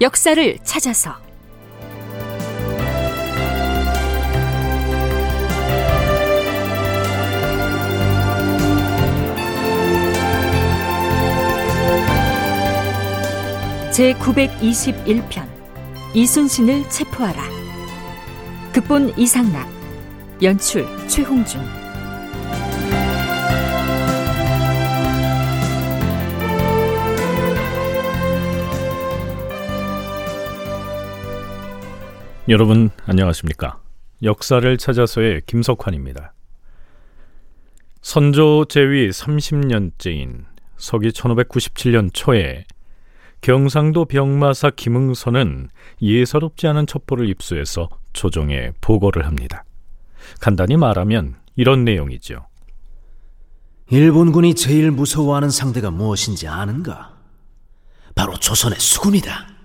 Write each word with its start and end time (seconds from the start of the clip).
역사를 0.00 0.58
찾아서. 0.62 1.16
제 13.90 14.14
921편 14.14 15.48
이순신을 16.14 16.88
체포하라. 16.88 17.42
극본 18.72 19.14
이상락 19.18 19.68
연출 20.40 20.86
최홍준 21.08 21.60
여러분 32.48 32.88
안녕하십니까? 33.04 33.78
역사를 34.22 34.78
찾아서의 34.78 35.42
김석환입니다. 35.44 36.32
선조 38.00 38.64
제위 38.64 39.10
30년째인 39.10 40.46
서기 40.78 41.10
1597년 41.10 42.08
초에 42.14 42.64
경상도 43.42 44.06
병마사 44.06 44.70
김응선은 44.70 45.68
예사롭지 46.00 46.66
않은 46.68 46.86
첩보를 46.86 47.28
입수해서 47.28 47.90
조정에 48.14 48.70
보고를 48.80 49.26
합니다. 49.26 49.64
간단히 50.40 50.78
말하면 50.78 51.36
이런 51.54 51.84
내용이죠. 51.84 52.46
일본군이 53.90 54.54
제일 54.54 54.90
무서워하는 54.90 55.50
상대가 55.50 55.90
무엇인지 55.90 56.48
아는가? 56.48 57.14
바로 58.14 58.38
조선의 58.38 58.80
수군이다. 58.80 59.57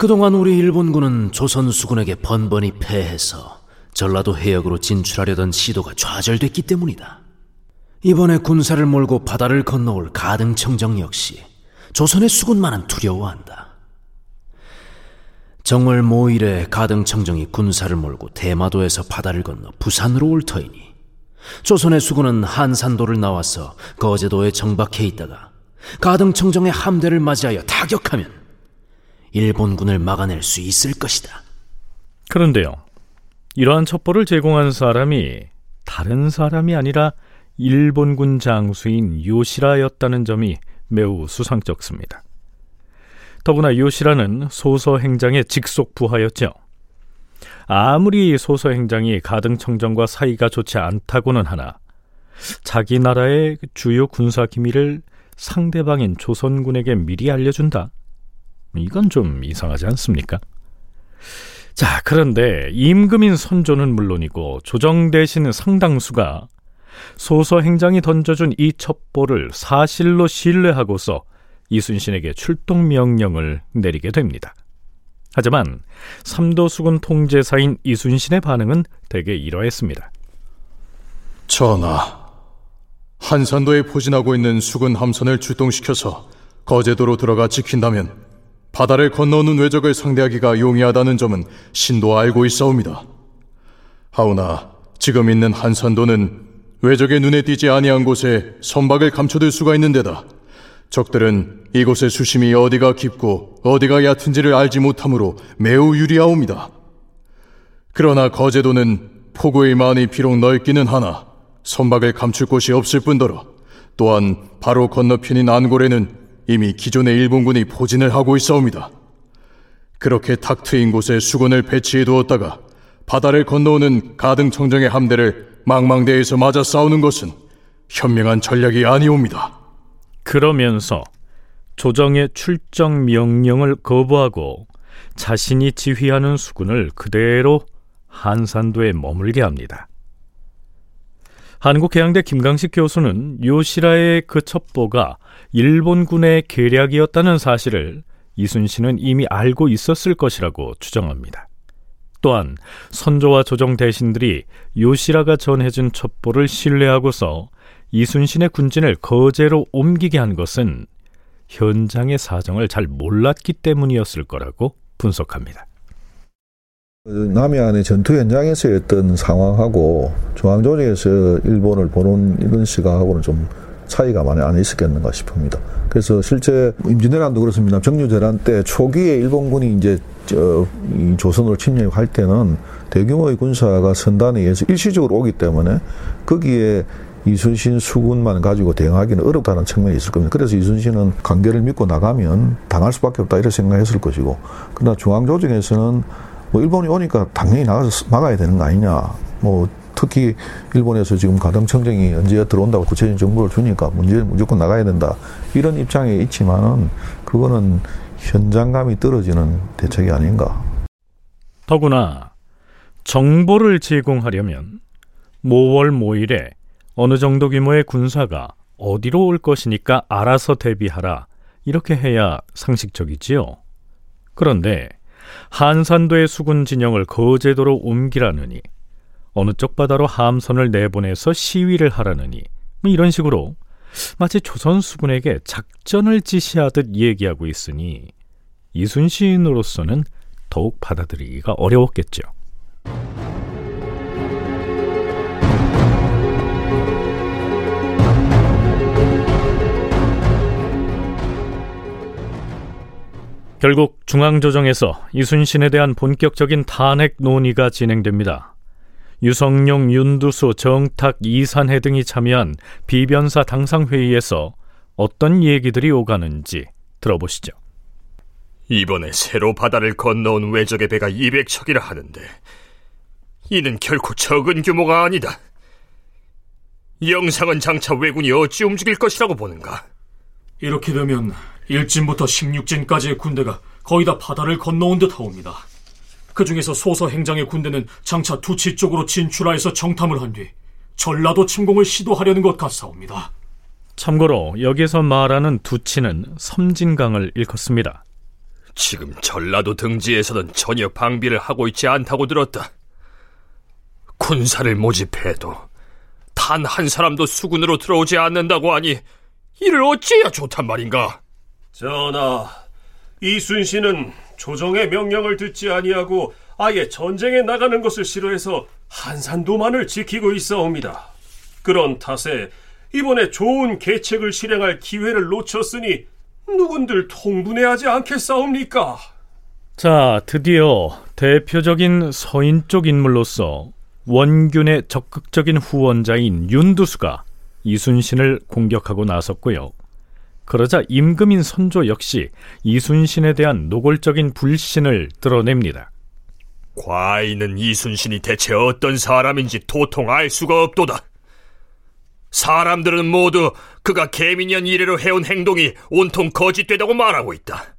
그동안 0.00 0.32
우리 0.32 0.56
일본군은 0.56 1.30
조선 1.30 1.70
수군에게 1.70 2.14
번번이 2.14 2.78
패해서 2.78 3.60
전라도 3.92 4.34
해역으로 4.34 4.78
진출하려던 4.78 5.52
시도가 5.52 5.92
좌절됐기 5.94 6.62
때문이다. 6.62 7.20
이번에 8.04 8.38
군사를 8.38 8.82
몰고 8.86 9.26
바다를 9.26 9.62
건너올 9.62 10.10
가등청정 10.14 11.00
역시 11.00 11.44
조선의 11.92 12.30
수군만은 12.30 12.86
두려워한다. 12.86 13.74
정월 15.64 16.02
모일에 16.02 16.64
가등청정이 16.70 17.48
군사를 17.52 17.94
몰고 17.94 18.30
대마도에서 18.30 19.02
바다를 19.02 19.42
건너 19.42 19.70
부산으로 19.78 20.28
올 20.28 20.40
터이니 20.40 20.80
조선의 21.62 22.00
수군은 22.00 22.42
한산도를 22.42 23.20
나와서 23.20 23.76
거제도에 23.98 24.50
정박해 24.50 25.04
있다가 25.04 25.50
가등청정의 26.00 26.72
함대를 26.72 27.20
맞이하여 27.20 27.60
타격하면 27.64 28.39
일본군을 29.32 29.98
막아낼 29.98 30.42
수 30.42 30.60
있을 30.60 30.92
것이다. 30.98 31.42
그런데요. 32.28 32.74
이러한 33.56 33.84
첩보를 33.84 34.24
제공한 34.24 34.72
사람이 34.72 35.40
다른 35.84 36.30
사람이 36.30 36.74
아니라 36.74 37.12
일본군 37.56 38.38
장수인 38.38 39.24
요시라였다는 39.24 40.24
점이 40.24 40.56
매우 40.88 41.26
수상쩍습니다. 41.28 42.22
더구나 43.44 43.76
요시라는 43.76 44.48
소서 44.50 44.98
행장의 44.98 45.46
직속 45.46 45.94
부하였죠. 45.94 46.52
아무리 47.66 48.36
소서 48.36 48.70
행장이 48.70 49.20
가등청정과 49.20 50.06
사이가 50.06 50.48
좋지 50.48 50.78
않다고는 50.78 51.46
하나 51.46 51.78
자기 52.64 52.98
나라의 52.98 53.58
주요 53.74 54.06
군사 54.06 54.46
기밀을 54.46 55.02
상대방인 55.36 56.16
조선군에게 56.18 56.94
미리 56.96 57.30
알려준다. 57.30 57.90
이건 58.76 59.10
좀 59.10 59.44
이상하지 59.44 59.86
않습니까? 59.86 60.38
자, 61.74 62.00
그런데 62.04 62.68
임금인 62.72 63.36
선조는 63.36 63.94
물론이고 63.94 64.60
조정 64.64 65.10
대신 65.10 65.50
상당수가 65.50 66.48
소서 67.16 67.60
행장이 67.60 68.00
던져준 68.00 68.54
이 68.58 68.72
첩보를 68.76 69.50
사실로 69.52 70.26
신뢰하고서 70.26 71.22
이순신에게 71.70 72.34
출동 72.34 72.88
명령을 72.88 73.62
내리게 73.72 74.10
됩니다. 74.10 74.54
하지만 75.34 75.80
삼도수군 76.24 76.98
통제사인 77.00 77.78
이순신의 77.84 78.40
반응은 78.40 78.84
대개 79.08 79.34
이러했습니다. 79.34 80.10
전하, 81.46 82.26
한산도에 83.18 83.82
포진하고 83.82 84.34
있는 84.34 84.60
수군 84.60 84.96
함선을 84.96 85.38
출동시켜서 85.38 86.28
거제도로 86.64 87.16
들어가 87.16 87.48
지킨다면 87.48 88.29
바다를 88.72 89.10
건너오는 89.10 89.58
외적을 89.58 89.94
상대하기가 89.94 90.60
용이하다는 90.60 91.16
점은 91.16 91.44
신도 91.72 92.16
알고 92.18 92.46
있사옵니다. 92.46 93.04
하오나 94.10 94.70
지금 94.98 95.30
있는 95.30 95.52
한산도는 95.52 96.48
외적의 96.82 97.20
눈에 97.20 97.42
띄지 97.42 97.68
아니한 97.68 98.04
곳에 98.04 98.54
선박을 98.60 99.10
감춰둘 99.10 99.50
수가 99.52 99.74
있는 99.74 99.92
데다 99.92 100.24
적들은 100.88 101.64
이곳의 101.72 102.10
수심이 102.10 102.52
어디가 102.54 102.94
깊고 102.94 103.56
어디가 103.62 104.04
얕은지를 104.04 104.54
알지 104.54 104.80
못하므로 104.80 105.36
매우 105.56 105.96
유리하옵니다. 105.96 106.70
그러나 107.92 108.28
거제도는 108.28 109.10
폭우의 109.34 109.74
만이 109.74 110.08
비록 110.08 110.38
넓기는 110.38 110.86
하나 110.86 111.26
선박을 111.62 112.12
감출 112.12 112.46
곳이 112.46 112.72
없을 112.72 113.00
뿐더러 113.00 113.44
또한 113.96 114.48
바로 114.60 114.88
건너편인 114.88 115.48
안골에는 115.48 116.16
이미 116.46 116.72
기존의 116.72 117.14
일본군이 117.16 117.66
포진을 117.66 118.14
하고 118.14 118.36
있사옵니다. 118.36 118.90
그렇게 119.98 120.34
탁 120.34 120.62
트인 120.62 120.92
곳에 120.92 121.20
수군을 121.20 121.62
배치해 121.62 122.04
두었다가 122.04 122.58
바다를 123.06 123.44
건너오는 123.44 124.16
가등청정의 124.16 124.88
함대를 124.88 125.60
망망대해서 125.66 126.36
맞아 126.36 126.62
싸우는 126.62 127.00
것은 127.00 127.32
현명한 127.88 128.40
전략이 128.40 128.86
아니옵니다. 128.86 129.58
그러면서 130.22 131.02
조정의 131.76 132.30
출정 132.34 133.04
명령을 133.04 133.76
거부하고 133.76 134.66
자신이 135.16 135.72
지휘하는 135.72 136.36
수군을 136.36 136.90
그대로 136.94 137.60
한산도에 138.08 138.92
머물게 138.92 139.42
합니다. 139.42 139.88
한국해양대 141.60 142.22
김강식 142.22 142.70
교수는 142.72 143.44
요시라의 143.44 144.22
그 144.26 144.40
첩보가 144.40 145.18
일본군의 145.52 146.44
계략이었다는 146.48 147.36
사실을 147.36 148.02
이순신은 148.36 148.98
이미 148.98 149.26
알고 149.28 149.68
있었을 149.68 150.14
것이라고 150.14 150.72
추정합니다. 150.80 151.48
또한 152.22 152.56
선조와 152.90 153.42
조정 153.42 153.76
대신들이 153.76 154.44
요시라가 154.78 155.36
전해준 155.36 155.92
첩보를 155.92 156.48
신뢰하고서 156.48 157.50
이순신의 157.90 158.48
군진을 158.50 158.96
거제로 158.96 159.66
옮기게 159.72 160.16
한 160.16 160.34
것은 160.34 160.86
현장의 161.48 162.16
사정을 162.16 162.68
잘 162.68 162.86
몰랐기 162.86 163.52
때문이었을 163.54 164.24
거라고 164.24 164.76
분석합니다. 164.96 165.66
남해안의 167.06 167.82
전투 167.82 168.14
현장에서의 168.14 168.76
어떤 168.76 169.16
상황하고 169.16 170.12
중앙조정에서 170.34 171.38
일본을 171.44 171.88
보는 171.88 172.36
이런 172.40 172.66
시각하고는 172.66 173.22
좀 173.22 173.48
차이가 173.86 174.22
많이 174.22 174.42
안 174.42 174.58
있었겠는가 174.58 175.10
싶습니다. 175.12 175.58
그래서 175.88 176.20
실제 176.20 176.74
임진왜란도 176.84 177.40
그렇습니다. 177.40 177.80
정유재란 177.80 178.40
때 178.44 178.62
초기에 178.62 179.16
일본군이 179.16 179.76
이제 179.76 179.98
저, 180.26 180.66
이 180.94 181.14
조선으로 181.16 181.56
침략할 181.56 182.06
때는 182.08 182.58
대규모의 182.90 183.36
군사가 183.36 183.94
선단에 183.94 184.40
의해서 184.40 184.66
일시적으로 184.68 185.16
오기 185.16 185.32
때문에 185.32 185.78
거기에 186.26 186.84
이순신 187.24 187.78
수군만 187.78 188.42
가지고 188.42 188.74
대응하기는 188.74 189.26
어렵다는 189.26 189.64
측면이 189.64 189.96
있을 189.96 190.12
겁니다. 190.12 190.30
그래서 190.30 190.54
이순신은 190.54 191.14
관계를 191.22 191.62
믿고 191.62 191.86
나가면 191.86 192.58
당할 192.68 192.92
수밖에 192.92 193.22
없다 193.22 193.38
이렇게 193.38 193.50
생각했을 193.50 194.02
것이고 194.02 194.36
그러나 194.74 194.94
중앙조정에서는 194.96 196.02
뭐 196.50 196.60
일본이 196.62 196.88
오니까 196.88 197.26
당연히 197.32 197.64
나가서 197.64 198.06
막아야 198.10 198.36
되는 198.36 198.58
거 198.58 198.64
아니냐. 198.64 199.14
뭐 199.40 199.68
특히 199.94 200.34
일본에서 200.74 201.16
지금 201.16 201.38
가등청정이 201.38 202.14
언제 202.14 202.42
들어온다고 202.44 202.84
구체적인 202.84 203.16
정보를 203.18 203.50
주니까 203.50 203.90
문제 203.90 204.22
무조건 204.22 204.58
나가야 204.58 204.84
된다 204.84 205.14
이런 205.54 205.76
입장에 205.78 206.14
있지만은 206.16 206.88
그거는 207.24 207.80
현장감이 208.16 208.98
떨어지는 208.98 209.60
대책이 209.76 210.10
아닌가. 210.10 210.62
더구나 211.66 212.32
정보를 213.04 213.80
제공하려면 213.80 214.80
모월 215.42 215.90
모일에 215.90 216.50
어느 216.94 217.16
정도 217.16 217.48
규모의 217.48 217.84
군사가 217.84 218.48
어디로 218.76 219.26
올 219.26 219.38
것이니까 219.38 220.02
알아서 220.08 220.54
대비하라. 220.54 221.26
이렇게 221.64 221.94
해야 221.94 222.38
상식적이지요. 222.54 223.58
그런데 224.34 224.88
한산도의 225.50 226.28
수군 226.28 226.64
진영을 226.64 227.04
거제도로 227.04 227.76
옮기라느니 227.76 228.60
어느 229.32 229.52
쪽 229.52 229.76
바다로 229.76 230.06
함선을 230.06 230.70
내보내서 230.70 231.32
시위를 231.32 231.88
하라느니 231.88 232.42
뭐 232.80 232.90
이런 232.90 233.10
식으로 233.10 233.56
마치 234.18 234.40
조선 234.40 234.80
수군에게 234.80 235.40
작전을 235.44 236.20
지시하듯 236.20 236.94
얘기하고 236.94 237.46
있으니 237.46 238.08
이순신으로서는 238.72 240.04
더욱 240.48 240.78
받아들이기가 240.80 241.52
어려웠겠죠. 241.52 242.22
결국 253.60 254.00
중앙조정에서 254.06 255.06
이순신에 255.12 255.68
대한 255.68 255.94
본격적인 255.94 256.64
탄핵 256.64 257.16
논의가 257.18 257.68
진행됩니다. 257.68 258.54
유성룡, 259.22 259.92
윤두수, 259.92 260.54
정탁, 260.56 261.18
이산해 261.20 261.80
등이 261.80 262.04
참여한 262.04 262.54
비변사 262.86 263.42
당상회의에서 263.42 264.54
어떤 264.96 265.44
얘기들이 265.44 265.90
오가는지 265.90 266.64
들어보시죠. 267.02 267.52
이번에 268.70 269.12
새로 269.12 269.54
바다를 269.54 269.94
건너온 269.94 270.52
외적의 270.52 270.88
배가 270.88 271.10
200척이라 271.10 271.80
하는데 271.80 272.20
이는 273.50 273.78
결코 273.78 274.14
적은 274.14 274.62
규모가 274.62 275.04
아니다. 275.04 275.38
영상은 277.06 277.60
장차 277.60 277.94
왜군이 277.94 278.32
어찌 278.32 278.64
움직일 278.64 278.94
것이라고 278.94 279.34
보는가? 279.34 279.84
이렇게 280.60 280.94
되면 280.94 281.34
1진부터 281.70 282.24
16진까지의 282.24 283.16
군대가 283.18 283.60
거의 283.82 284.04
다 284.04 284.18
바다를 284.18 284.58
건너온 284.58 284.98
듯 284.98 285.18
하옵니다. 285.18 285.54
그 286.34 286.44
중에서 286.44 286.74
소서 286.74 287.08
행장의 287.08 287.46
군대는 287.46 287.86
장차 288.02 288.40
두치 288.40 288.76
쪽으로 288.76 289.06
진출하여서 289.06 289.72
정탐을 289.72 290.20
한 290.20 290.32
뒤 290.32 290.48
전라도 290.96 291.46
침공을 291.46 291.84
시도하려는 291.84 292.42
것 292.42 292.56
같사옵니다. 292.58 293.32
참고로 293.96 294.54
여기서 294.60 295.00
말하는 295.02 295.58
두치는 295.62 296.34
섬진강을 296.38 297.32
일컫습니다. 297.34 298.04
지금 298.74 299.14
전라도 299.22 299.74
등지에서는 299.74 300.52
전혀 300.52 300.88
방비를 300.90 301.38
하고 301.38 301.68
있지 301.68 301.88
않다고 301.88 302.26
들었다. 302.26 302.70
군사를 304.18 304.74
모집해도 304.76 305.56
단 306.34 306.64
한 306.66 306.88
사람도 306.88 307.26
수군으로 307.26 307.78
들어오지 307.78 308.18
않는다고 308.18 308.74
하니 308.74 308.98
이를 309.60 309.82
어찌해야 309.84 310.30
좋단 310.30 310.66
말인가? 310.66 311.20
전하, 311.72 312.48
이순신은 313.20 314.12
조정의 314.36 314.88
명령을 314.88 315.36
듣지 315.36 315.70
아니하고 315.70 316.32
아예 316.58 316.88
전쟁에 316.88 317.42
나가는 317.42 317.80
것을 317.80 318.04
싫어해서 318.04 318.66
한산도만을 318.88 319.86
지키고 319.86 320.32
있어옵니다. 320.32 321.08
그런 321.62 321.98
탓에 321.98 322.50
이번에 322.94 323.30
좋은 323.30 323.78
계책을 323.78 324.32
실행할 324.32 324.80
기회를 324.80 325.28
놓쳤으니 325.28 326.06
누군들 326.48 327.08
통분해하지 327.08 327.86
않겠사옵니까? 327.86 328.98
자, 329.76 330.20
드디어 330.26 331.02
대표적인 331.16 332.10
서인 332.12 332.64
쪽 332.68 332.86
인물로서 332.86 333.68
원균의 334.06 334.84
적극적인 334.88 335.58
후원자인 335.58 336.50
윤두수가 336.50 337.24
이순신을 337.62 338.40
공격하고 338.48 339.04
나섰고요. 339.04 339.72
그러자 340.50 340.82
임금인 340.88 341.44
선조 341.44 341.86
역시 341.86 342.28
이순신에 342.64 343.34
대한 343.34 343.68
노골적인 343.68 344.32
불신을 344.34 345.08
드러냅니다. 345.20 345.92
과인은 346.74 347.56
이순신이 347.56 348.18
대체 348.18 348.54
어떤 348.54 348.96
사람인지 348.96 349.60
도통 349.68 350.10
알 350.10 350.28
수가 350.28 350.64
없도다. 350.64 351.04
사람들은 352.32 353.06
모두 353.06 353.52
그가 353.84 354.10
개민년 354.10 354.66
이래로 354.66 354.98
해온 354.98 355.24
행동이 355.24 355.74
온통 355.88 356.30
거짓되다고 356.30 356.94
말하고 356.94 357.32
있다. 357.32 357.76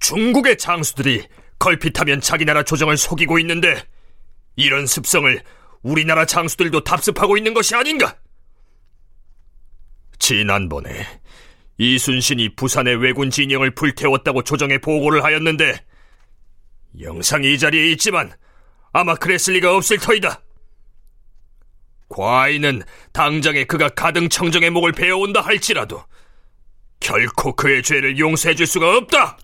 중국의 0.00 0.56
장수들이 0.56 1.26
걸핏하면 1.58 2.22
자기 2.22 2.46
나라 2.46 2.62
조정을 2.62 2.96
속이고 2.96 3.38
있는데 3.40 3.82
이런 4.56 4.86
습성을 4.86 5.42
우리나라 5.82 6.24
장수들도 6.24 6.84
답습하고 6.84 7.36
있는 7.36 7.52
것이 7.52 7.74
아닌가? 7.74 8.16
지난번에 10.18 11.04
이순신이 11.78 12.56
부산의 12.56 12.96
왜군 12.96 13.30
진영을 13.30 13.72
불태웠다고 13.72 14.42
조정에 14.42 14.78
보고를 14.78 15.24
하였는데 15.24 15.84
영상이 17.00 17.54
이 17.54 17.58
자리에 17.58 17.90
있지만 17.92 18.32
아마 18.92 19.14
그랬을 19.14 19.54
리가 19.54 19.76
없을 19.76 19.98
터이다. 19.98 20.40
과인은 22.08 22.82
당장에 23.12 23.64
그가 23.64 23.88
가등 23.90 24.28
청정의 24.28 24.70
목을 24.70 24.92
베어온다 24.92 25.40
할지라도 25.40 26.02
결코 27.00 27.54
그의 27.54 27.82
죄를 27.82 28.18
용서해 28.18 28.54
줄 28.54 28.66
수가 28.66 28.96
없다. 28.96 29.36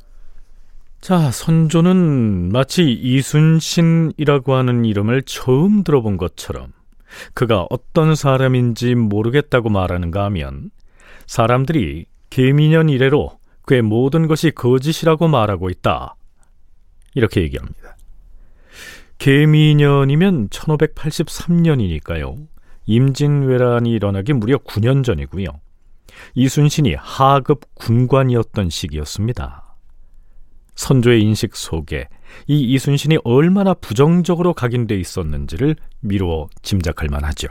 자, 1.00 1.30
선조는 1.32 2.52
마치 2.52 2.92
이순신이라고 2.92 4.54
하는 4.54 4.84
이름을 4.84 5.22
처음 5.22 5.82
들어본 5.82 6.16
것처럼 6.16 6.72
그가 7.34 7.66
어떤 7.68 8.14
사람인지 8.14 8.94
모르겠다고 8.94 9.68
말하는가 9.68 10.24
하면 10.26 10.70
사람들이 11.26 12.06
개미년 12.32 12.88
이래로 12.88 13.38
그의 13.66 13.82
모든 13.82 14.26
것이 14.26 14.52
거짓이라고 14.52 15.28
말하고 15.28 15.68
있다. 15.68 16.14
이렇게 17.14 17.42
얘기합니다. 17.42 17.98
개미년이면 19.18 20.48
1583년이니까요. 20.48 22.34
임진왜란이 22.86 23.90
일어나기 23.90 24.32
무려 24.32 24.56
9년 24.56 25.04
전이고요. 25.04 25.44
이순신이 26.34 26.94
하급 26.94 27.66
군관이었던 27.74 28.70
시기였습니다. 28.70 29.76
선조의 30.74 31.20
인식 31.20 31.54
속에 31.54 32.08
이 32.46 32.72
이순신이 32.72 33.18
얼마나 33.24 33.74
부정적으로 33.74 34.54
각인돼 34.54 34.96
있었는지를 34.96 35.76
미루어 36.00 36.48
짐작할 36.62 37.10
만하죠. 37.10 37.48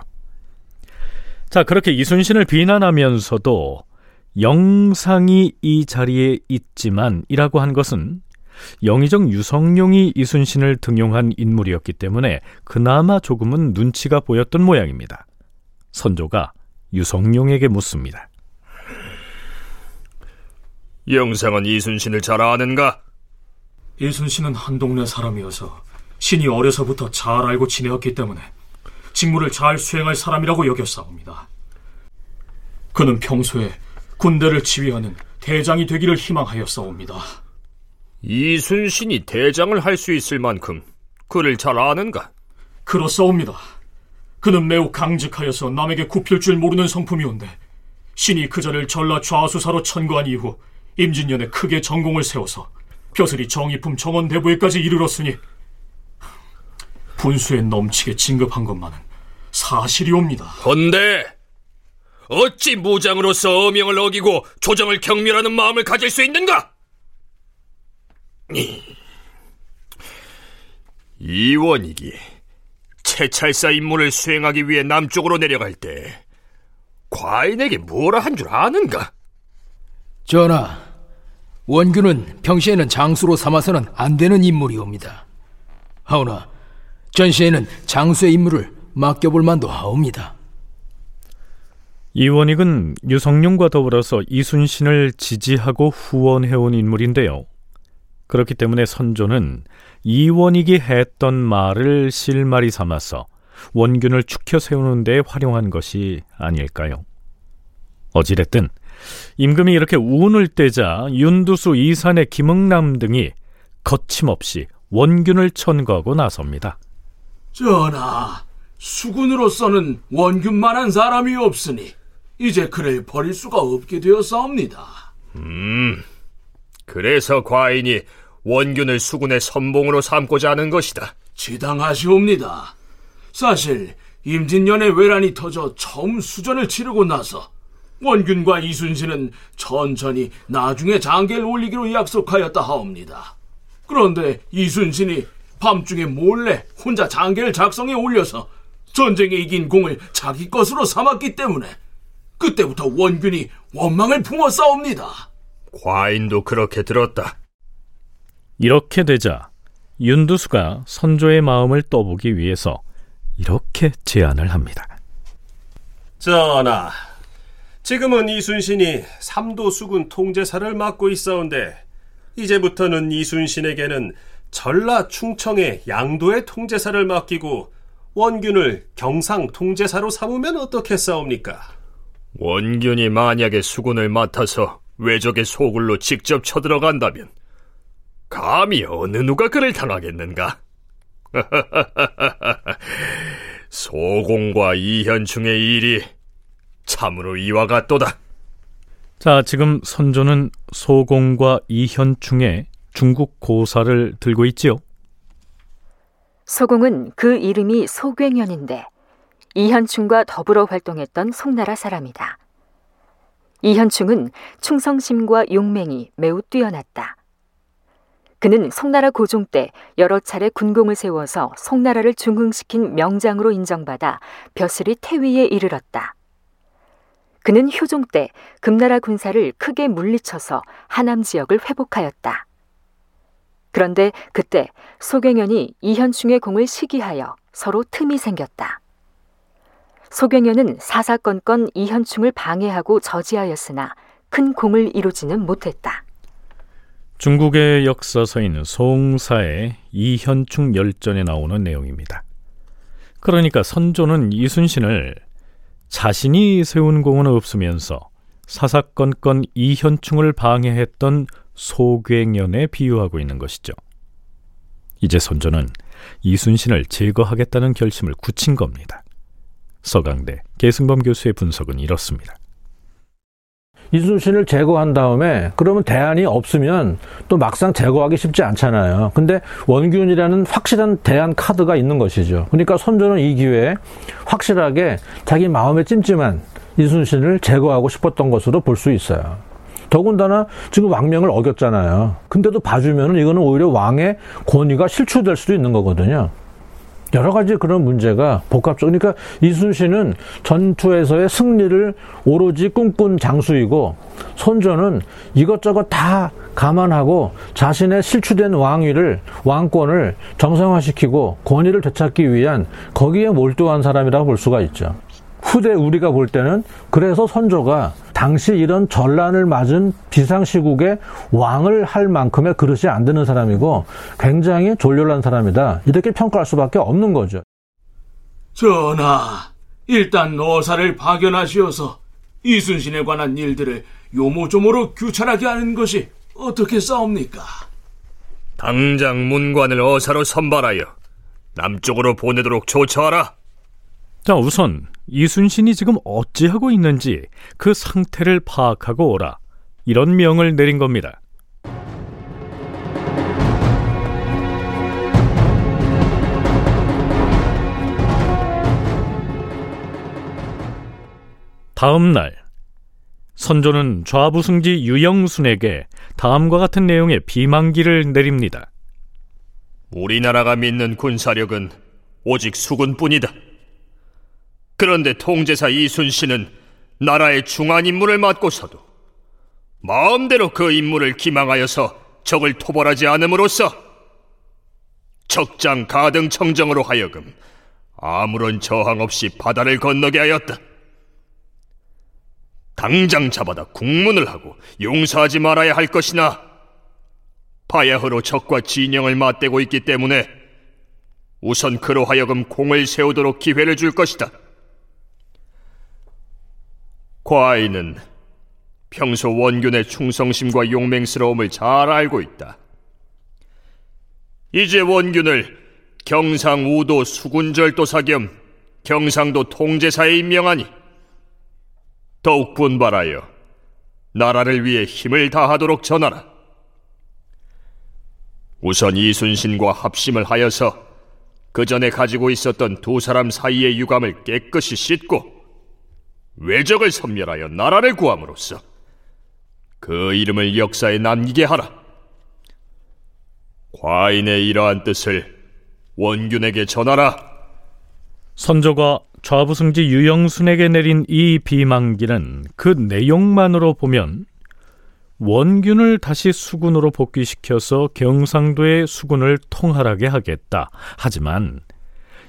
자, 1.52 1.62
그렇게 1.62 1.92
이순신을 1.92 2.46
비난하면서도 2.46 3.91
영상이 4.40 5.54
이 5.62 5.86
자리에 5.86 6.40
있지만 6.48 7.24
이라고 7.28 7.60
한 7.60 7.74
것은 7.74 8.22
영의정 8.84 9.30
유성룡이 9.30 10.14
이순신을 10.16 10.78
등용한 10.78 11.34
인물이었기 11.38 11.94
때문에 11.94 12.42
그나마 12.64 13.20
조금은 13.20 13.74
눈치가 13.74 14.20
보였던 14.20 14.62
모양입니다. 14.62 15.26
선조가 15.92 16.54
유성룡에게 16.94 17.68
묻습니다. 17.68 18.30
영상은 21.10 21.66
이순신을 21.66 22.22
잘 22.22 22.42
아는가? 22.42 23.02
이순신은 24.00 24.56
한 24.56 24.80
동네 24.80 25.06
사람이어서 25.06 25.84
신이 26.20 26.48
어려서부터 26.48 27.10
잘 27.12 27.46
알고 27.46 27.68
지내었기 27.68 28.16
때문에 28.16 28.40
직무를 29.14 29.52
잘 29.52 29.78
수행할 29.78 30.16
사람이라고 30.16 30.68
여겼사옵니다. 30.68 31.48
그는 32.94 33.20
평소에 33.20 33.72
군대를 34.22 34.64
지휘하는 34.64 35.16
대장이 35.40 35.88
되기를 35.88 36.16
희망하였사옵니다. 36.16 37.16
이순신이 38.22 39.22
대장을 39.22 39.80
할 39.80 39.98
수 39.98 40.14
있을 40.14 40.38
만큼 40.38 40.84
그를 41.28 41.58
잘 41.58 41.80
아는가? 41.80 42.30
그렇사옵니다. 42.84 43.58
그는 44.40 44.68
매우 44.68 44.92
강직하여서 44.92 45.72
남에게 45.72 46.06
굽힐 46.06 46.40
줄 46.40 46.56
모르는 46.58 46.88
성품이온데 46.88 47.50
신이 48.14 48.48
그 48.50 48.62
자를 48.62 48.88
전라 48.88 49.22
좌수사로 49.22 49.82
천거한 49.82 50.28
이후 50.28 50.56
임진년에 50.98 51.48
크게 51.48 51.82
전공을 51.82 52.24
세워서 52.24 52.70
벼슬이 53.16 53.48
정의품 53.48 53.98
정원 53.98 54.28
대부에까지 54.28 54.80
이르렀으니 54.82 55.36
분수에 57.18 57.62
넘치게 57.62 58.16
진급한 58.18 58.66
것만은 58.66 59.00
사실이옵니다. 59.52 60.46
헌데 60.46 61.41
어찌 62.32 62.78
무장으로서 62.78 63.68
어명을 63.68 64.00
어기고 64.00 64.46
조정을 64.62 65.02
경멸하는 65.02 65.52
마음을 65.52 65.84
가질 65.84 66.10
수 66.10 66.24
있는가? 66.24 66.72
이원익이 71.20 72.14
채찰사 73.04 73.72
임무를 73.72 74.12
수행하기 74.12 74.70
위해 74.70 74.84
남쪽으로 74.84 75.38
내려갈 75.40 75.74
때 75.74 76.24
과인에게 77.10 77.78
뭐라 77.80 78.20
한 78.20 78.38
줄 78.38 78.48
아는가? 78.48 79.12
전하, 80.24 80.80
원균은 81.66 82.40
평시에는 82.44 82.88
장수로 82.88 83.36
삼아서는 83.36 83.86
안 83.94 84.16
되는 84.16 84.42
인물이옵니다. 84.42 85.26
하오나 86.04 86.50
전시에는 87.12 87.68
장수의 87.88 88.32
임무를 88.34 88.72
맡겨볼 88.94 89.44
만도 89.44 89.68
하옵니다. 89.68 90.36
이원익은 92.14 92.96
유성룡과 93.10 93.70
더불어서 93.70 94.22
이순신을 94.28 95.14
지지하고 95.14 95.90
후원해온 95.90 96.74
인물인데요. 96.74 97.46
그렇기 98.28 98.54
때문에 98.56 98.86
선조는 98.86 99.64
이원익이 100.04 100.80
했던 100.80 101.34
말을 101.36 102.12
실마리 102.12 102.70
삼아서 102.70 103.28
원균을 103.74 104.24
축혀 104.24 104.60
세우는 104.60 105.04
데 105.04 105.22
활용한 105.26 105.70
것이 105.70 106.22
아닐까요? 106.38 107.06
어찌됐든 108.14 108.70
임금이 109.38 109.72
이렇게 109.72 109.96
운을 109.96 110.50
떼자 110.50 111.08
윤두수, 111.12 111.76
이산의 111.76 112.28
김응남 112.30 113.00
등이 113.00 113.32
거침없이 113.84 114.68
원균을 114.90 115.52
천거하고 115.52 116.16
나섭니다. 116.16 116.78
전하, 117.54 118.44
수군으로서는 118.78 120.02
원균만한 120.12 120.92
사람이 120.92 121.36
없으니 121.36 121.94
이제 122.42 122.68
그를 122.68 123.06
버릴 123.06 123.36
수가 123.36 123.58
없게 123.58 124.00
되었사옵니다. 124.00 125.14
음, 125.36 126.04
그래서 126.86 127.44
과인이 127.44 128.02
원균을 128.44 129.00
수군의 129.00 129.40
선봉으로 129.40 130.02
삼고자 130.02 130.50
하는 130.50 130.72
것이다. 130.72 131.14
지당하시옵니다. 131.36 132.76
사실 133.32 133.94
임진년의 134.24 134.98
외란이 134.98 135.36
터져 135.36 135.76
처음 135.76 136.20
수전을 136.20 136.68
치르고 136.68 137.06
나서 137.06 137.52
원균과 138.02 138.60
이순신은 138.60 139.32
천천히 139.56 140.32
나중에 140.48 141.00
장계를 141.00 141.44
올리기로 141.46 141.94
약속하였다 141.94 142.60
하옵니다. 142.60 143.38
그런데 143.86 144.40
이순신이 144.50 145.28
밤중에 145.60 146.06
몰래 146.08 146.66
혼자 146.84 147.08
장계를 147.08 147.54
작성해 147.54 147.94
올려서 147.94 148.50
전쟁에 148.94 149.36
이긴 149.36 149.70
공을 149.70 150.00
자기 150.12 150.50
것으로 150.50 150.86
삼았기 150.86 151.36
때문에 151.36 151.68
그때부터 152.42 152.92
원균이 152.98 153.50
원망을 153.74 154.22
품어싸옵니다. 154.24 155.08
과인도 155.84 156.44
그렇게 156.44 156.84
들었다. 156.84 157.38
이렇게 158.60 159.04
되자 159.04 159.50
윤두수가 160.02 160.84
선조의 160.86 161.42
마음을 161.42 161.84
떠보기 161.84 162.38
위해서 162.38 162.82
이렇게 163.38 163.92
제안을 164.04 164.48
합니다. 164.50 164.86
전하, 166.20 166.92
지금은 167.84 168.30
이순신이 168.30 169.04
삼도수군 169.20 170.10
통제사를 170.10 170.74
맡고 170.76 171.10
있어온데 171.10 171.76
이제부터는 172.36 173.12
이순신에게는 173.12 174.14
전라 174.52 175.08
충청의 175.08 175.84
양도의 175.88 176.46
통제사를 176.46 177.04
맡기고 177.06 177.72
원균을 178.14 178.88
경상 178.96 179.48
통제사로 179.48 180.10
삼으면 180.10 180.58
어떻겠사옵니까? 180.58 181.81
원균이 182.44 183.10
만약에 183.10 183.62
수군을 183.62 184.10
맡아서 184.10 184.82
외적의 184.98 185.46
소굴로 185.46 185.98
직접 185.98 186.44
쳐들어간다면 186.44 187.30
감히 188.30 188.84
어느 188.84 189.18
누가 189.18 189.48
그를 189.48 189.74
당하겠는가? 189.74 190.58
소공과 193.70 194.74
이현충의 194.74 195.76
일이 195.76 196.04
참으로 196.88 197.38
이와 197.38 197.68
같도다. 197.68 198.18
자, 199.20 199.44
지금 199.44 199.80
선조는 199.84 200.50
소공과 200.72 201.60
이현충의 201.68 202.66
중국 202.94 203.40
고사를 203.40 204.16
들고 204.20 204.46
있지요. 204.46 204.78
소공은 206.46 207.12
그 207.16 207.38
이름이 207.38 207.86
소괴년인데 207.86 208.88
이현충과 209.54 210.24
더불어 210.26 210.66
활동했던 210.66 211.32
송나라 211.32 211.76
사람이다. 211.76 212.38
이현충은 213.64 214.32
충성심과 214.62 215.52
용맹이 215.52 216.12
매우 216.16 216.42
뛰어났다. 216.42 217.18
그는 218.40 218.72
송나라 218.72 219.12
고종 219.12 219.46
때 219.46 219.72
여러 220.00 220.20
차례 220.20 220.50
군공을 220.50 220.96
세워서 220.96 221.52
송나라를 221.58 222.16
중흥시킨 222.16 222.96
명장으로 222.96 223.52
인정받아 223.52 224.20
벼슬이 224.56 224.96
태위에 225.00 225.46
이르렀다. 225.46 226.16
그는 227.44 227.70
효종 227.72 228.06
때 228.12 228.30
금나라 228.62 229.00
군사를 229.00 229.54
크게 229.58 229.88
물리쳐서 229.90 230.62
하남 230.88 231.22
지역을 231.22 231.60
회복하였다. 231.70 232.46
그런데 233.72 234.12
그때 234.34 234.68
소경연이 235.00 235.76
이현충의 235.82 236.40
공을 236.40 236.68
시기하여 236.68 237.36
서로 237.54 237.84
틈이 237.90 238.18
생겼다. 238.18 238.81
소경연은 240.12 240.78
사사건건 240.80 241.70
이현충을 241.74 242.34
방해하고 242.34 243.00
저지하였으나 243.00 243.96
큰 244.30 244.54
공을 244.54 244.96
이루지는 244.96 245.46
못했다. 245.46 246.04
중국의 247.18 247.86
역사서인 247.86 248.64
송사의 248.66 249.78
이현충 249.92 250.76
열전에 250.76 251.24
나오는 251.24 251.64
내용입니다. 251.64 252.24
그러니까 253.22 253.64
선조는 253.64 254.34
이순신을 254.34 255.16
자신이 255.88 256.64
세운 256.66 257.02
공은 257.04 257.28
없으면서 257.28 258.10
사사건건 258.48 259.44
이현충을 259.54 260.34
방해했던 260.34 261.28
소괴년에 261.56 262.68
비유하고 262.68 263.20
있는 263.20 263.38
것이죠. 263.38 263.74
이제 265.00 265.20
선조는 265.20 265.70
이순신을 266.22 266.86
제거하겠다는 266.86 267.74
결심을 267.74 268.14
굳힌 268.16 268.56
겁니다. 268.56 269.04
서강대 269.84 270.42
계승범 270.58 271.00
교수의 271.00 271.34
분석은 271.34 271.80
이렇습니다. 271.80 272.36
이순신을 273.94 274.46
제거한 274.46 274.94
다음에 274.94 275.52
그러면 275.58 275.84
대안이 275.84 276.26
없으면 276.26 276.98
또 277.28 277.36
막상 277.38 277.74
제거하기 277.74 278.16
쉽지 278.16 278.42
않잖아요. 278.42 279.12
근데 279.14 279.42
원균이라는 279.68 280.46
확실한 280.48 280.98
대안 281.04 281.36
카드가 281.36 281.76
있는 281.76 281.98
것이죠. 281.98 282.48
그러니까 282.52 282.78
선조는 282.78 283.20
이 283.20 283.36
기회에 283.36 283.76
확실하게 284.26 284.98
자기 285.26 285.50
마음에 285.50 285.84
찜찜한 285.84 286.42
이순신을 286.78 287.40
제거하고 287.42 287.90
싶었던 287.90 288.32
것으로 288.32 288.62
볼 288.62 288.78
수 288.78 288.92
있어요. 288.92 289.38
더군다나 289.90 290.46
지금 290.72 290.90
왕명을 290.90 291.30
어겼잖아요. 291.30 292.16
근데도 292.30 292.62
봐주면 292.62 293.18
이거는 293.18 293.42
오히려 293.42 293.68
왕의 293.68 294.18
권위가 294.46 294.88
실추될 294.88 295.36
수도 295.36 295.54
있는 295.54 295.74
거거든요. 295.74 296.30
여러 297.14 297.32
가지 297.32 297.56
그런 297.56 297.84
문제가 297.84 298.42
복합적. 298.50 298.90
그러니까 298.90 299.14
이순신은 299.42 300.14
전투에서의 300.44 301.30
승리를 301.30 301.94
오로지 302.26 302.70
꿈꾼 302.70 303.18
장수이고 303.18 303.96
손조는 304.36 305.02
이것저것 305.34 305.88
다 305.90 306.32
감안하고 306.56 307.32
자신의 307.54 308.04
실추된 308.04 308.54
왕위를 308.54 309.20
왕권을 309.44 310.16
정상화시키고 310.38 311.38
권위를 311.44 311.82
되찾기 311.82 312.34
위한 312.34 312.66
거기에 312.94 313.30
몰두한 313.30 313.82
사람이라고 313.82 314.26
볼 314.26 314.38
수가 314.38 314.62
있죠. 314.62 314.96
후대 315.42 315.74
우리가 315.74 316.12
볼 316.12 316.28
때는 316.28 316.64
그래서 316.90 317.28
선조가 317.28 317.94
당시 318.14 318.54
이런 318.54 318.88
전란을 318.88 319.46
맞은 319.46 319.94
비상시국에 320.10 320.98
왕을 321.32 321.84
할 321.86 322.08
만큼의 322.08 322.54
그릇이 322.56 322.90
안 322.90 323.06
되는 323.06 323.26
사람이고 323.26 323.86
굉장히 324.20 324.76
졸렬한 324.78 325.22
사람이다. 325.22 325.82
이렇게 325.86 326.12
평가할 326.12 326.46
수밖에 326.46 326.80
없는 326.80 327.14
거죠. 327.14 327.42
전하, 328.54 329.52
일단 329.88 330.36
노사를 330.36 330.96
파견하시어서 330.96 332.00
이순신에 332.44 333.04
관한 333.04 333.38
일들을 333.38 333.84
요모조모로 334.14 334.94
규찰하게 334.94 335.46
하는 335.46 335.74
것이 335.74 336.10
어떻게 336.36 336.80
싸웁니까? 336.80 337.42
당장 338.58 339.28
문관을 339.28 339.82
어사로 339.82 340.24
선발하여 340.24 340.82
남쪽으로 341.56 342.16
보내도록 342.16 342.68
조처하라. 342.68 343.34
자, 344.24 344.36
우선 344.36 344.86
이순신이 345.08 345.74
지금 345.74 345.96
어찌하고 346.06 346.70
있는지 346.70 347.24
그 347.58 347.74
상태를 347.74 348.40
파악하고 348.42 349.12
오라. 349.14 349.40
이런 349.86 350.16
명을 350.16 350.56
내린 350.56 350.78
겁니다. 350.78 351.22
다음 361.74 362.14
날 362.14 362.36
선조는 363.34 364.04
좌부승지 364.06 364.84
유영순에게 364.84 365.88
다음과 366.16 366.60
같은 366.60 366.86
내용의 366.86 367.22
비망기를 367.22 368.14
내립니다. 368.14 368.70
우리나라가 369.90 370.56
믿는 370.56 370.96
군사력은 370.96 371.72
오직 372.24 372.56
수군뿐이다. 372.56 373.34
그런데 374.82 375.14
통제사 375.14 375.70
이순신은 375.70 376.52
나라의 376.98 377.46
중한 377.46 377.86
임무를 377.86 378.18
맡고서도 378.18 378.84
마음대로 379.80 380.50
그 380.50 380.72
임무를 380.72 381.18
기망하여서 381.18 382.24
적을 382.24 382.54
토벌하지 382.54 383.06
않음으로써 383.06 383.72
적장 385.28 385.86
가등 385.86 386.30
청정으로 386.30 386.82
하여금 386.82 387.32
아무런 387.96 388.60
저항 388.60 389.02
없이 389.02 389.30
바다를 389.30 389.78
건너게 389.78 390.18
하였다. 390.18 390.58
당장 392.74 393.30
잡아다 393.30 393.66
국문을 393.66 394.30
하고 394.30 394.56
용서하지 394.82 395.38
말아야 395.38 395.76
할 395.76 395.86
것이나 395.86 396.42
바야흐로 397.68 398.24
적과 398.24 398.62
진영을 398.62 399.16
맞대고 399.16 399.60
있기 399.60 399.82
때문에 399.82 400.28
우선 401.40 401.80
그로 401.80 402.04
하여금 402.04 402.46
공을 402.46 402.88
세우도록 402.88 403.38
기회를 403.38 403.76
줄 403.76 403.92
것이다. 403.92 404.32
과인은 407.32 407.96
평소 408.90 409.34
원균의 409.34 409.88
충성심과 409.88 410.70
용맹스러움을 410.70 411.48
잘 411.50 411.90
알고 411.90 412.20
있다. 412.20 412.58
이제 414.52 414.82
원균을 414.82 415.58
경상 416.04 416.78
우도 416.78 417.06
수군절도사 417.06 418.02
겸 418.02 418.30
경상도 418.84 419.46
통제사에 419.46 420.18
임명하니 420.18 420.68
더욱 422.22 422.54
분발하여 422.54 423.26
나라를 424.14 424.66
위해 424.66 424.84
힘을 424.84 425.30
다하도록 425.30 425.84
전하라. 425.84 426.26
우선 428.60 428.98
이순신과 428.98 429.72
합심을 429.72 430.26
하여서 430.26 430.86
그 431.54 431.66
전에 431.66 431.92
가지고 431.92 432.30
있었던 432.30 432.82
두 432.82 433.00
사람 433.00 433.32
사이의 433.32 433.80
유감을 433.80 434.26
깨끗이 434.26 434.76
씻고 434.76 435.31
외적을 436.38 436.92
섬멸하여 436.92 437.50
나라를 437.50 437.96
구함으로써 437.96 438.60
그 439.80 440.14
이름을 440.14 440.58
역사에 440.58 440.98
남기게 440.98 441.44
하라. 441.44 441.82
과인의 443.82 444.48
이러한 444.48 444.84
뜻을 444.84 445.42
원균에게 445.96 446.66
전하라. 446.66 447.16
선조가 448.36 449.00
좌부승지 449.22 449.86
유영순에게 449.86 450.70
내린 450.70 451.06
이 451.08 451.40
비망기는 451.40 452.46
그 452.56 452.70
내용만으로 452.70 453.76
보면 453.76 454.26
원균을 455.20 456.00
다시 456.00 456.32
수군으로 456.32 456.90
복귀시켜서 456.90 457.90
경상도의 457.94 458.88
수군을 458.88 459.38
통할하게 459.52 460.08
하겠다. 460.08 460.72
하지만 460.98 461.60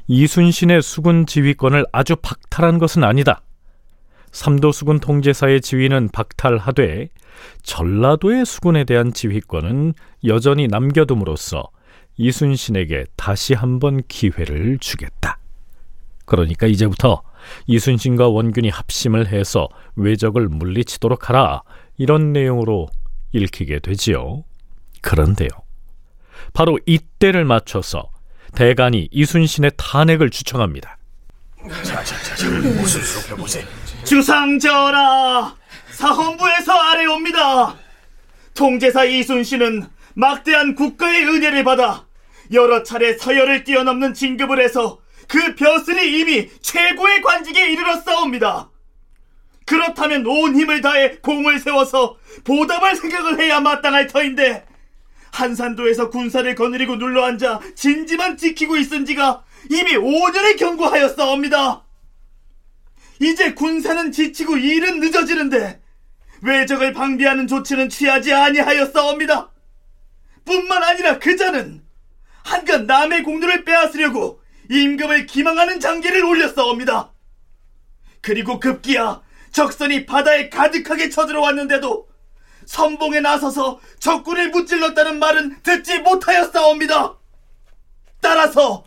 이순신의 0.08 0.82
수군 0.82 1.24
지휘권을 1.24 1.86
아주 1.92 2.16
박탈한 2.16 2.78
것은 2.78 3.04
아니다. 3.04 3.42
삼도 4.32 4.72
수군 4.72 4.98
통제사의 4.98 5.60
지위는 5.60 6.08
박탈하되 6.12 7.08
전라도의 7.62 8.44
수군에 8.44 8.84
대한 8.84 9.12
지휘권은 9.12 9.94
여전히 10.26 10.68
남겨둠으로써 10.68 11.64
이순신에게 12.16 13.04
다시 13.16 13.54
한번 13.54 14.02
기회를 14.08 14.78
주겠다. 14.78 15.38
그러니까 16.24 16.66
이제부터 16.66 17.22
이순신과 17.66 18.28
원균이 18.28 18.68
합심을 18.68 19.28
해서 19.28 19.68
외적을 19.96 20.48
물리치도록 20.48 21.28
하라. 21.28 21.62
이런 21.98 22.32
내용으로 22.32 22.88
읽히게 23.32 23.80
되지요. 23.80 24.44
그런데요. 25.00 25.48
바로 26.52 26.78
이때를 26.86 27.44
맞춰서 27.44 28.08
대간이 28.54 29.08
이순신의 29.10 29.72
탄핵을 29.76 30.30
주청합니다. 30.30 30.98
자 31.84 32.02
자 32.02 32.04
자 32.04 32.36
자 32.36 32.48
무슨 32.60 33.00
소리야 33.02 33.36
보세. 33.36 33.64
주상전하 34.04 35.54
사헌부에서 35.92 36.72
아래옵니다. 36.72 37.76
통제사 38.54 39.04
이순신은 39.04 39.86
막대한 40.14 40.74
국가의 40.74 41.24
은혜를 41.26 41.64
받아 41.64 42.04
여러 42.52 42.82
차례 42.82 43.16
서열을 43.16 43.64
뛰어넘는 43.64 44.14
진급을 44.14 44.60
해서 44.60 45.00
그 45.28 45.54
벼슬이 45.54 46.20
이미 46.20 46.50
최고의 46.60 47.22
관직에 47.22 47.70
이르렀사옵니다. 47.70 48.70
그렇다면 49.64 50.26
온 50.26 50.56
힘을 50.56 50.80
다해 50.80 51.18
공을 51.22 51.60
세워서 51.60 52.16
보답할 52.44 52.96
생각을 52.96 53.40
해야 53.40 53.60
마땅할 53.60 54.08
터인데 54.08 54.66
한산도에서 55.32 56.10
군사를 56.10 56.54
거느리고 56.54 56.96
눌러앉아 56.96 57.60
진지만 57.74 58.36
지키고 58.36 58.76
있은 58.76 59.06
지가 59.06 59.44
이미 59.70 59.92
5년을 59.92 60.58
경고하였사옵니다. 60.58 61.81
이제 63.22 63.54
군사는 63.54 64.10
지치고 64.10 64.56
일은 64.56 64.98
늦어지는데 64.98 65.80
외적을 66.42 66.92
방비하는 66.92 67.46
조치는 67.46 67.88
취하지 67.88 68.34
아니하였사옵니다. 68.34 69.52
뿐만 70.44 70.82
아니라 70.82 71.20
그자는 71.20 71.84
한간 72.42 72.86
남의 72.86 73.22
공로를 73.22 73.64
빼앗으려고 73.64 74.42
임금을 74.68 75.26
기망하는 75.26 75.78
장기를 75.78 76.24
올렸사옵니다. 76.24 77.12
그리고 78.20 78.58
급기야 78.58 79.22
적선이 79.52 80.04
바다에 80.04 80.48
가득하게 80.48 81.08
쳐들어왔는데도 81.08 82.08
선봉에 82.66 83.20
나서서 83.20 83.80
적군을 84.00 84.50
무찔렀다는 84.50 85.20
말은 85.20 85.62
듣지 85.62 86.00
못하였사옵니다. 86.00 87.18
따라서 88.20 88.84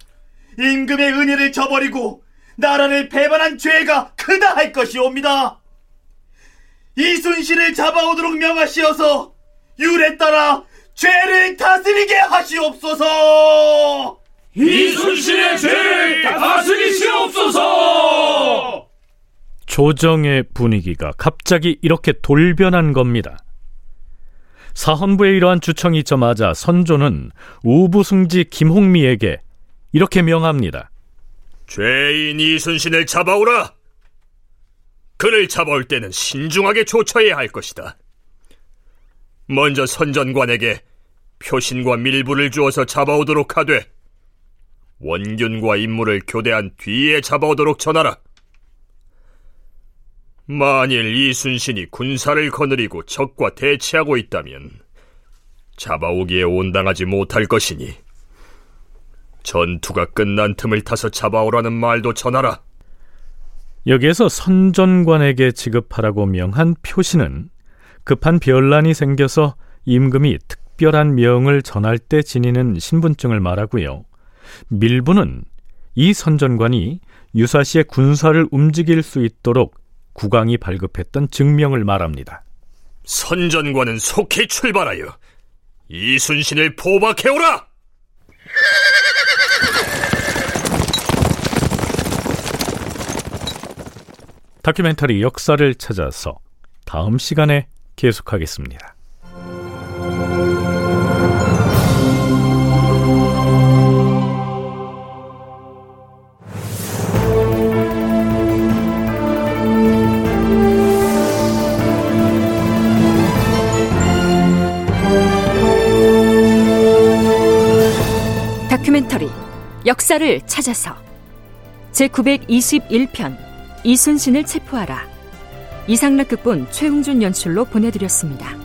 임금의 0.59 1.13
은혜를 1.13 1.53
저버리고 1.53 2.24
나라를 2.57 3.09
배반한 3.09 3.57
죄가 3.57 4.13
크다 4.15 4.55
할 4.55 4.71
것이옵니다. 4.71 5.59
이순신을 6.97 7.73
잡아오도록 7.73 8.37
명하시어서 8.37 9.33
율에 9.79 10.15
따라 10.17 10.63
죄를 10.93 11.57
다스리게 11.57 12.15
하시옵소서. 12.15 13.05
이순신의 14.55 15.57
죄를 15.57 16.21
다스리시옵소서. 16.23 17.65
조정의 19.65 20.43
분위기가 20.53 21.11
갑자기 21.17 21.77
이렇게 21.81 22.13
돌변한 22.21 22.93
겁니다. 22.93 23.37
사헌부의 24.73 25.35
이러한 25.35 25.59
주청이 25.59 25.99
있자마자 25.99 26.53
선조는 26.53 27.31
우부승지 27.63 28.45
김홍미에게 28.45 29.41
이렇게 29.91 30.21
명합니다. 30.21 30.91
죄인 31.67 32.39
이순신을 32.39 33.05
잡아오라. 33.05 33.73
그를 35.17 35.47
잡아올 35.47 35.85
때는 35.85 36.11
신중하게 36.11 36.85
조처해야 36.85 37.37
할 37.37 37.47
것이다. 37.47 37.97
먼저 39.47 39.85
선전관에게 39.85 40.81
표신과 41.39 41.97
밀부를 41.97 42.51
주어서 42.51 42.85
잡아오도록 42.85 43.57
하되 43.57 43.85
원균과 44.99 45.77
임무를 45.77 46.21
교대한 46.27 46.71
뒤에 46.77 47.21
잡아오도록 47.21 47.79
전하라. 47.79 48.17
만일 50.47 51.15
이순신이 51.15 51.89
군사를 51.89 52.51
거느리고 52.51 53.03
적과 53.03 53.55
대치하고 53.55 54.17
있다면 54.17 54.71
잡아오기에 55.75 56.43
온당하지 56.43 57.05
못할 57.05 57.45
것이니 57.45 58.04
전투가 59.45 60.07
끝난 60.07 60.55
틈을 60.55 60.81
타서 60.81 61.09
잡아오라는 61.09 61.71
말도 61.71 62.13
전하라. 62.13 62.59
여기에서 63.87 64.27
선전관에게 64.27 65.51
지급하라고 65.51 66.25
명한 66.25 66.75
표시는 66.81 67.49
급한 68.03 68.39
변란이 68.39 68.93
생겨서 68.93 69.55
임금이 69.85 70.39
특별한 70.47 71.15
명을 71.15 71.61
전할 71.61 71.99
때 71.99 72.21
지니는 72.21 72.79
신분증을 72.79 73.39
말하고요. 73.39 74.03
밀부는 74.69 75.43
이 75.93 76.13
선전관이 76.13 76.99
유사시에 77.35 77.83
군사를 77.83 78.47
움직일 78.51 79.03
수 79.03 79.23
있도록 79.23 79.75
국왕이 80.13 80.57
발급했던 80.57 81.29
증명을 81.29 81.83
말합니다. 81.83 82.43
선전관은 83.03 83.99
속히 83.99 84.47
출발하여 84.47 85.05
이순신을 85.89 86.75
포박해오라! 86.75 87.74
다큐멘터리 94.65 95.21
역사를 95.21 95.75
찾아서 95.75 96.39
다음 96.85 97.19
시간에 97.19 97.67
계속하겠습니다. 97.95 98.94
역사를 120.15 120.41
찾아서 120.45 120.95
제921편 121.91 123.37
이순신을 123.83 124.45
체포하라 124.45 125.05
이상락 125.87 126.29
극본 126.29 126.71
최웅준 126.71 127.21
연출로 127.21 127.65
보내드렸습니다. 127.65 128.64